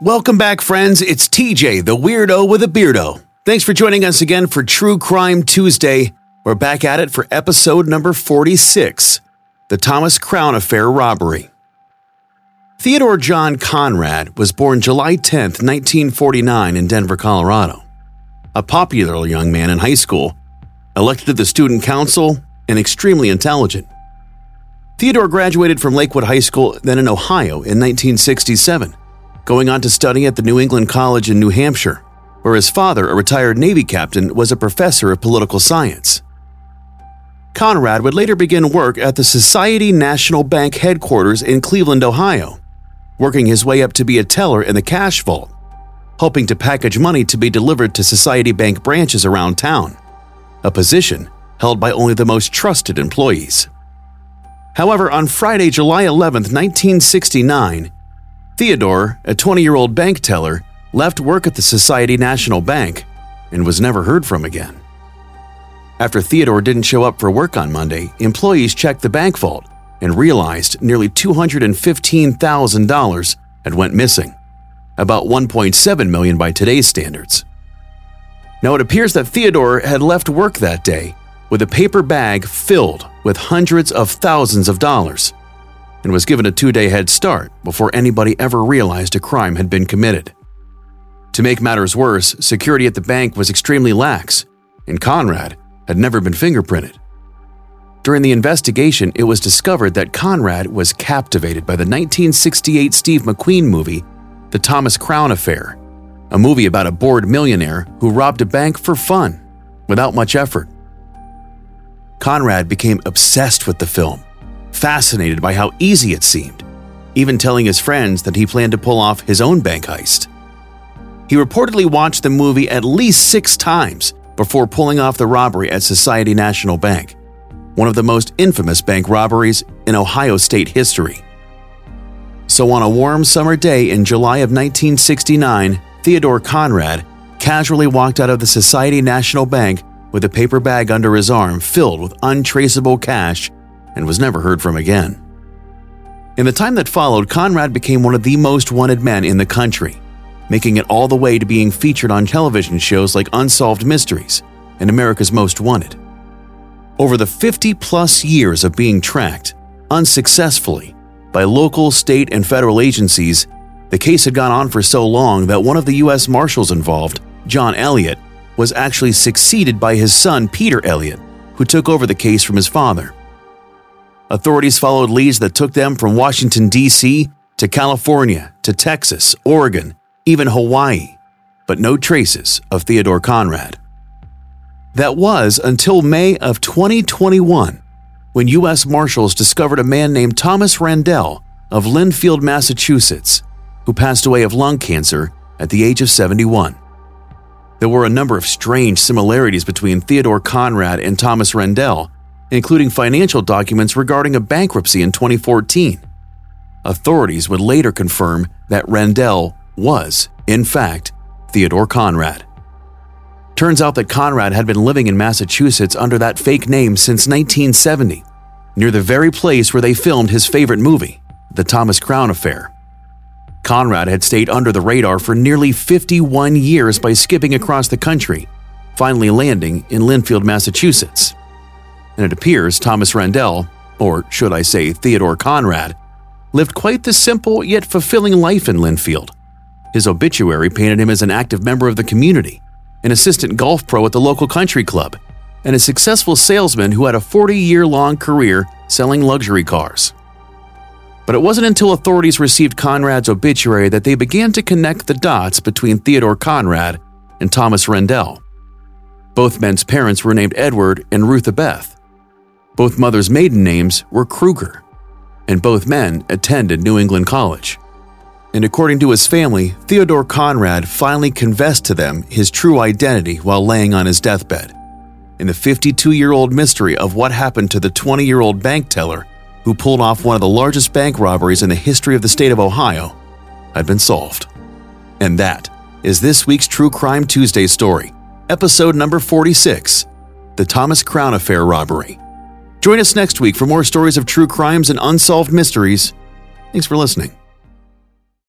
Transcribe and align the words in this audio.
Welcome 0.00 0.38
back, 0.38 0.60
friends. 0.60 1.00
It's 1.00 1.28
TJ, 1.28 1.84
the 1.84 1.96
weirdo 1.96 2.48
with 2.48 2.62
a 2.62 2.66
beardo. 2.66 3.22
Thanks 3.44 3.64
for 3.64 3.72
joining 3.72 4.04
us 4.04 4.20
again 4.20 4.46
for 4.46 4.62
True 4.62 4.98
Crime 4.98 5.42
Tuesday. 5.42 6.12
We're 6.44 6.54
back 6.56 6.84
at 6.84 6.98
it 6.98 7.10
for 7.10 7.26
episode 7.30 7.86
number 7.86 8.12
46 8.12 9.20
The 9.68 9.76
Thomas 9.76 10.18
Crown 10.18 10.54
Affair 10.54 10.90
Robbery. 10.90 11.50
Theodore 12.80 13.16
John 13.16 13.56
Conrad 13.56 14.36
was 14.36 14.50
born 14.50 14.80
July 14.80 15.14
10, 15.14 15.42
1949, 15.42 16.76
in 16.76 16.86
Denver, 16.88 17.16
Colorado. 17.16 17.84
A 18.56 18.62
popular 18.62 19.24
young 19.26 19.52
man 19.52 19.70
in 19.70 19.78
high 19.78 19.94
school, 19.94 20.36
elected 20.96 21.26
to 21.26 21.32
the 21.32 21.46
student 21.46 21.84
council, 21.84 22.38
and 22.68 22.78
extremely 22.78 23.28
intelligent. 23.28 23.86
Theodore 24.98 25.28
graduated 25.28 25.80
from 25.80 25.94
Lakewood 25.94 26.24
High 26.24 26.40
School, 26.40 26.76
then 26.82 26.98
in 26.98 27.08
Ohio, 27.08 27.56
in 27.62 27.78
1967, 27.78 28.96
going 29.44 29.68
on 29.68 29.80
to 29.80 29.90
study 29.90 30.26
at 30.26 30.36
the 30.36 30.42
New 30.42 30.60
England 30.60 30.88
College 30.88 31.30
in 31.30 31.40
New 31.40 31.50
Hampshire, 31.50 31.96
where 32.42 32.54
his 32.54 32.70
father, 32.70 33.08
a 33.08 33.14
retired 33.14 33.58
Navy 33.58 33.84
captain, 33.84 34.34
was 34.34 34.52
a 34.52 34.56
professor 34.56 35.10
of 35.10 35.20
political 35.20 35.58
science. 35.58 36.22
Conrad 37.54 38.02
would 38.02 38.14
later 38.14 38.34
begin 38.34 38.70
work 38.70 38.96
at 38.98 39.16
the 39.16 39.24
Society 39.24 39.92
National 39.92 40.42
Bank 40.42 40.76
headquarters 40.76 41.42
in 41.42 41.60
Cleveland, 41.60 42.02
Ohio, 42.02 42.58
working 43.18 43.46
his 43.46 43.64
way 43.64 43.82
up 43.82 43.92
to 43.94 44.04
be 44.04 44.18
a 44.18 44.24
teller 44.24 44.62
in 44.62 44.74
the 44.74 44.82
cash 44.82 45.22
vault, 45.22 45.50
hoping 46.18 46.46
to 46.46 46.56
package 46.56 46.98
money 46.98 47.24
to 47.24 47.36
be 47.36 47.50
delivered 47.50 47.94
to 47.94 48.04
Society 48.04 48.52
Bank 48.52 48.82
branches 48.82 49.26
around 49.26 49.58
town, 49.58 49.96
a 50.64 50.70
position 50.70 51.28
held 51.58 51.78
by 51.78 51.92
only 51.92 52.14
the 52.14 52.24
most 52.24 52.52
trusted 52.52 52.98
employees. 52.98 53.68
However, 54.74 55.10
on 55.10 55.26
Friday, 55.26 55.68
July 55.68 56.04
11, 56.04 56.44
1969, 56.44 57.92
Theodore, 58.56 59.20
a 59.24 59.34
20 59.34 59.62
year 59.62 59.74
old 59.74 59.94
bank 59.94 60.20
teller, 60.20 60.62
left 60.92 61.20
work 61.20 61.46
at 61.46 61.54
the 61.54 61.62
Society 61.62 62.18
National 62.18 62.60
Bank 62.60 63.04
and 63.50 63.64
was 63.64 63.80
never 63.80 64.02
heard 64.02 64.26
from 64.26 64.44
again. 64.44 64.78
After 65.98 66.20
Theodore 66.20 66.60
didn't 66.60 66.82
show 66.82 67.02
up 67.02 67.18
for 67.18 67.30
work 67.30 67.56
on 67.56 67.72
Monday, 67.72 68.12
employees 68.18 68.74
checked 68.74 69.00
the 69.02 69.08
bank 69.08 69.38
vault 69.38 69.64
and 70.00 70.18
realized 70.18 70.82
nearly 70.82 71.08
$215,000 71.08 73.36
had 73.64 73.74
went 73.74 73.94
missing, 73.94 74.34
about 74.98 75.26
1.7 75.26 76.10
million 76.10 76.36
by 76.36 76.50
today's 76.50 76.86
standards. 76.86 77.44
Now 78.62 78.74
it 78.74 78.80
appears 78.80 79.12
that 79.14 79.28
Theodore 79.28 79.80
had 79.80 80.02
left 80.02 80.28
work 80.28 80.58
that 80.58 80.84
day 80.84 81.16
with 81.50 81.62
a 81.62 81.66
paper 81.66 82.02
bag 82.02 82.46
filled 82.46 83.08
with 83.24 83.36
hundreds 83.36 83.90
of 83.92 84.10
thousands 84.10 84.68
of 84.68 84.78
dollars 84.78 85.32
and 86.02 86.12
was 86.12 86.24
given 86.24 86.46
a 86.46 86.52
2-day 86.52 86.88
head 86.88 87.08
start 87.08 87.52
before 87.64 87.90
anybody 87.94 88.34
ever 88.38 88.64
realized 88.64 89.14
a 89.14 89.20
crime 89.20 89.56
had 89.56 89.70
been 89.70 89.86
committed. 89.86 90.32
To 91.32 91.42
make 91.42 91.60
matters 91.60 91.96
worse, 91.96 92.36
security 92.40 92.86
at 92.86 92.94
the 92.94 93.00
bank 93.00 93.36
was 93.36 93.48
extremely 93.48 93.92
lax, 93.92 94.44
and 94.86 95.00
Conrad 95.00 95.56
had 95.88 95.96
never 95.96 96.20
been 96.20 96.32
fingerprinted. 96.34 96.98
During 98.02 98.22
the 98.22 98.32
investigation, 98.32 99.12
it 99.14 99.22
was 99.22 99.40
discovered 99.40 99.94
that 99.94 100.12
Conrad 100.12 100.66
was 100.66 100.92
captivated 100.92 101.64
by 101.64 101.76
the 101.76 101.84
1968 101.84 102.92
Steve 102.92 103.22
McQueen 103.22 103.64
movie, 103.64 104.02
The 104.50 104.58
Thomas 104.58 104.96
Crown 104.96 105.30
Affair, 105.30 105.78
a 106.32 106.38
movie 106.38 106.66
about 106.66 106.86
a 106.86 106.92
bored 106.92 107.28
millionaire 107.28 107.86
who 108.00 108.10
robbed 108.10 108.40
a 108.40 108.46
bank 108.46 108.78
for 108.78 108.96
fun, 108.96 109.40
without 109.88 110.14
much 110.14 110.34
effort. 110.34 110.68
Conrad 112.18 112.68
became 112.68 113.00
obsessed 113.06 113.66
with 113.66 113.78
the 113.78 113.86
film, 113.86 114.22
fascinated 114.72 115.40
by 115.40 115.54
how 115.54 115.70
easy 115.78 116.12
it 116.12 116.24
seemed, 116.24 116.64
even 117.14 117.38
telling 117.38 117.66
his 117.66 117.78
friends 117.78 118.22
that 118.22 118.36
he 118.36 118.46
planned 118.46 118.72
to 118.72 118.78
pull 118.78 118.98
off 118.98 119.20
his 119.20 119.40
own 119.40 119.60
bank 119.60 119.84
heist. 119.84 120.28
He 121.28 121.36
reportedly 121.36 121.90
watched 121.90 122.22
the 122.22 122.30
movie 122.30 122.68
at 122.68 122.84
least 122.84 123.28
six 123.28 123.56
times 123.56 124.12
before 124.36 124.66
pulling 124.66 124.98
off 124.98 125.16
the 125.16 125.26
robbery 125.26 125.70
at 125.70 125.82
Society 125.82 126.34
National 126.34 126.76
Bank, 126.76 127.16
one 127.74 127.88
of 127.88 127.94
the 127.94 128.02
most 128.02 128.34
infamous 128.38 128.82
bank 128.82 129.08
robberies 129.08 129.62
in 129.86 129.94
Ohio 129.94 130.36
state 130.36 130.68
history. 130.68 131.18
So, 132.48 132.70
on 132.72 132.82
a 132.82 132.88
warm 132.88 133.24
summer 133.24 133.56
day 133.56 133.90
in 133.90 134.04
July 134.04 134.38
of 134.38 134.50
1969, 134.50 135.80
Theodore 136.02 136.40
Conrad 136.40 137.06
casually 137.38 137.86
walked 137.86 138.20
out 138.20 138.28
of 138.28 138.40
the 138.40 138.46
Society 138.46 139.00
National 139.00 139.46
Bank 139.46 139.82
with 140.12 140.24
a 140.24 140.28
paper 140.28 140.60
bag 140.60 140.90
under 140.90 141.14
his 141.14 141.30
arm 141.30 141.60
filled 141.60 142.00
with 142.00 142.14
untraceable 142.22 142.98
cash 142.98 143.50
and 143.96 144.06
was 144.06 144.18
never 144.18 144.40
heard 144.40 144.62
from 144.62 144.76
again. 144.76 145.20
In 146.36 146.46
the 146.46 146.52
time 146.52 146.74
that 146.76 146.88
followed, 146.88 147.28
Conrad 147.28 147.72
became 147.72 148.02
one 148.02 148.14
of 148.14 148.22
the 148.22 148.36
most 148.36 148.72
wanted 148.72 149.00
men 149.00 149.24
in 149.24 149.36
the 149.36 149.46
country 149.46 150.00
making 150.52 150.76
it 150.76 150.84
all 150.90 151.08
the 151.08 151.16
way 151.16 151.38
to 151.38 151.46
being 151.46 151.70
featured 151.70 152.10
on 152.10 152.26
television 152.26 152.78
shows 152.78 153.14
like 153.14 153.26
Unsolved 153.32 153.86
Mysteries 153.86 154.42
and 154.80 154.90
America's 154.90 155.32
Most 155.32 155.62
Wanted. 155.62 155.96
Over 156.98 157.16
the 157.16 157.26
50 157.26 157.72
plus 157.72 158.22
years 158.22 158.62
of 158.62 158.76
being 158.76 159.00
tracked, 159.00 159.54
unsuccessfully, 159.90 160.94
by 161.32 161.44
local, 161.44 161.90
state, 161.90 162.34
and 162.34 162.46
federal 162.46 162.82
agencies, 162.82 163.46
the 163.88 163.96
case 163.96 164.26
had 164.26 164.34
gone 164.34 164.52
on 164.52 164.68
for 164.68 164.82
so 164.82 165.06
long 165.06 165.46
that 165.46 165.62
one 165.62 165.78
of 165.78 165.86
the 165.86 165.96
U.S. 165.96 166.28
Marshals 166.28 166.70
involved, 166.70 167.20
John 167.46 167.74
Elliott, 167.74 168.18
was 168.58 168.72
actually 168.72 169.12
succeeded 169.12 169.80
by 169.80 169.94
his 169.94 170.14
son, 170.14 170.48
Peter 170.48 170.84
Elliott, 170.84 171.20
who 171.54 171.64
took 171.64 171.88
over 171.88 172.06
the 172.06 172.14
case 172.14 172.44
from 172.44 172.56
his 172.56 172.68
father. 172.68 173.14
Authorities 174.32 174.78
followed 174.78 175.10
leads 175.10 175.40
that 175.40 175.54
took 175.54 175.74
them 175.74 175.94
from 175.94 176.16
Washington, 176.16 176.70
D.C. 176.70 177.28
to 177.58 177.68
California 177.68 178.54
to 178.62 178.72
Texas, 178.72 179.36
Oregon, 179.44 179.94
even 180.24 180.48
Hawaii, 180.48 181.18
but 181.66 181.78
no 181.78 181.98
traces 181.98 182.58
of 182.70 182.84
Theodore 182.84 183.20
Conrad. 183.20 183.78
That 184.94 185.18
was 185.18 185.58
until 185.62 186.00
May 186.00 186.38
of 186.38 186.62
2021, 186.62 187.82
when 188.32 188.48
U.S. 188.48 188.86
Marshals 188.86 189.34
discovered 189.34 189.78
a 189.78 189.84
man 189.84 190.14
named 190.14 190.38
Thomas 190.38 190.78
Randele 190.78 191.42
of 191.70 191.84
Lynnfield, 191.84 192.40
Massachusetts, 192.40 193.42
who 193.84 193.92
passed 193.92 194.24
away 194.24 194.44
of 194.44 194.54
lung 194.54 194.78
cancer 194.78 195.30
at 195.58 195.68
the 195.68 195.84
age 195.84 196.00
of 196.00 196.08
71. 196.08 196.74
There 197.80 197.88
were 197.90 198.06
a 198.06 198.08
number 198.08 198.38
of 198.38 198.46
strange 198.46 198.98
similarities 198.98 199.66
between 199.66 200.00
Theodore 200.00 200.40
Conrad 200.40 201.00
and 201.00 201.18
Thomas 201.18 201.52
Randele, 201.52 202.10
including 202.52 202.90
financial 202.90 203.40
documents 203.40 203.96
regarding 203.96 204.36
a 204.36 204.40
bankruptcy 204.40 205.00
in 205.00 205.10
2014. 205.10 205.98
Authorities 206.84 207.48
would 207.48 207.60
later 207.60 207.90
confirm 207.90 208.46
that 208.68 208.84
Randele 208.86 209.56
was, 209.74 210.28
in 210.46 210.62
fact, 210.62 211.12
Theodore 211.50 211.86
Conrad. 211.86 212.44
Turns 213.56 213.80
out 213.80 213.94
that 213.94 214.10
Conrad 214.10 214.52
had 214.52 214.66
been 214.66 214.84
living 214.84 215.06
in 215.06 215.16
Massachusetts 215.16 215.96
under 215.96 216.18
that 216.18 216.38
fake 216.38 216.68
name 216.68 216.94
since 216.94 217.26
1970, 217.26 218.22
near 218.76 218.90
the 218.90 219.00
very 219.00 219.30
place 219.30 219.72
where 219.72 219.80
they 219.80 219.94
filmed 219.94 220.28
his 220.28 220.46
favorite 220.46 220.78
movie, 220.78 221.22
The 221.52 221.64
Thomas 221.64 221.98
Crown 221.98 222.28
Affair. 222.28 222.70
Conrad 223.62 224.08
had 224.08 224.22
stayed 224.22 224.50
under 224.50 224.72
the 224.72 224.80
radar 224.80 225.18
for 225.18 225.34
nearly 225.34 225.72
51 225.72 226.56
years 226.56 226.98
by 226.98 227.14
skipping 227.14 227.54
across 227.54 227.88
the 227.88 227.96
country, 227.96 228.46
finally 228.94 229.30
landing 229.30 229.86
in 229.88 230.02
Lynnfield, 230.02 230.42
Massachusetts. 230.42 231.34
And 232.16 232.26
it 232.26 232.32
appears 232.32 232.78
Thomas 232.78 233.12
Randele, 233.12 233.68
or 233.98 234.24
should 234.30 234.52
I 234.52 234.62
say 234.62 234.92
Theodore 234.92 235.36
Conrad, 235.36 235.96
lived 236.52 236.74
quite 236.74 237.02
the 237.02 237.12
simple 237.12 237.64
yet 237.64 237.84
fulfilling 237.84 238.34
life 238.34 238.68
in 238.68 238.76
Lynnfield 238.76 239.30
his 239.92 240.06
obituary 240.06 240.70
painted 240.70 240.98
him 240.98 241.10
as 241.10 241.22
an 241.22 241.30
active 241.30 241.64
member 241.64 241.86
of 241.86 241.96
the 241.96 242.04
community, 242.04 242.62
an 243.04 243.12
assistant 243.12 243.56
golf 243.56 243.86
pro 243.86 244.04
at 244.06 244.12
the 244.12 244.20
local 244.20 244.48
country 244.48 244.84
club, 244.84 245.16
and 245.64 245.76
a 245.76 245.78
successful 245.78 246.34
salesman 246.34 246.92
who 246.92 247.04
had 247.06 247.14
a 247.14 247.20
40 247.20 247.56
year 247.56 247.86
long 247.86 248.16
career 248.16 248.66
selling 248.88 249.22
luxury 249.22 249.62
cars. 249.62 250.12
But 251.26 251.36
it 251.36 251.42
wasn't 251.42 251.68
until 251.68 251.92
authorities 251.92 252.40
received 252.40 252.76
Conrad's 252.76 253.28
obituary 253.28 253.88
that 253.90 254.02
they 254.02 254.16
began 254.16 254.50
to 254.52 254.62
connect 254.62 255.06
the 255.06 255.14
dots 255.14 255.60
between 255.60 255.98
Theodore 255.98 256.36
Conrad 256.36 257.00
and 257.40 257.52
Thomas 257.52 257.86
Randele. 257.86 258.40
Both 259.34 259.60
men's 259.60 259.84
parents 259.84 260.24
were 260.24 260.34
named 260.34 260.52
Edward 260.56 261.06
and 261.12 261.28
Rutha 261.28 261.52
Beth. 261.52 261.98
Both 262.76 262.98
mothers' 262.98 263.30
maiden 263.30 263.62
names 263.62 264.04
were 264.10 264.26
Kruger, 264.26 264.82
and 265.48 265.60
both 265.60 265.86
men 265.86 266.24
attended 266.28 266.82
New 266.82 266.98
England 266.98 267.26
College 267.26 267.78
and 268.54 268.64
according 268.64 268.98
to 269.00 269.10
his 269.10 269.26
family, 269.26 269.70
Theodore 269.86 270.24
Conrad 270.24 270.86
finally 270.86 271.30
confessed 271.30 271.86
to 271.86 271.94
them 271.94 272.22
his 272.24 272.50
true 272.50 272.80
identity 272.80 273.36
while 273.36 273.64
laying 273.64 273.94
on 273.94 274.06
his 274.06 274.20
deathbed. 274.20 274.74
And 275.38 275.48
the 275.48 275.54
52 275.54 276.12
year 276.12 276.32
old 276.32 276.52
mystery 276.52 276.96
of 276.96 277.14
what 277.14 277.32
happened 277.32 277.70
to 277.70 277.80
the 277.80 277.90
20 277.90 278.24
year 278.24 278.40
old 278.40 278.62
bank 278.62 278.88
teller 278.88 279.26
who 279.64 279.74
pulled 279.74 280.00
off 280.00 280.24
one 280.24 280.34
of 280.34 280.40
the 280.40 280.48
largest 280.48 280.92
bank 280.92 281.18
robberies 281.18 281.62
in 281.62 281.68
the 281.68 281.74
history 281.74 282.14
of 282.14 282.22
the 282.22 282.28
state 282.28 282.52
of 282.52 282.60
Ohio 282.60 283.16
had 283.74 283.86
been 283.86 283.98
solved. 283.98 284.46
And 285.20 285.38
that 285.38 285.68
is 286.02 286.20
this 286.20 286.46
week's 286.46 286.68
True 286.68 286.90
Crime 286.90 287.26
Tuesday 287.26 287.66
story, 287.66 288.12
episode 288.50 288.94
number 288.94 289.18
46 289.18 290.06
The 290.56 290.64
Thomas 290.64 291.02
Crown 291.02 291.34
Affair 291.34 291.64
Robbery. 291.64 292.18
Join 292.82 292.98
us 292.98 293.14
next 293.14 293.40
week 293.40 293.54
for 293.54 293.64
more 293.64 293.84
stories 293.84 294.16
of 294.16 294.26
true 294.26 294.48
crimes 294.48 294.90
and 294.90 294.98
unsolved 295.00 295.52
mysteries. 295.52 296.12
Thanks 296.72 296.84
for 296.84 296.96
listening. 296.96 297.30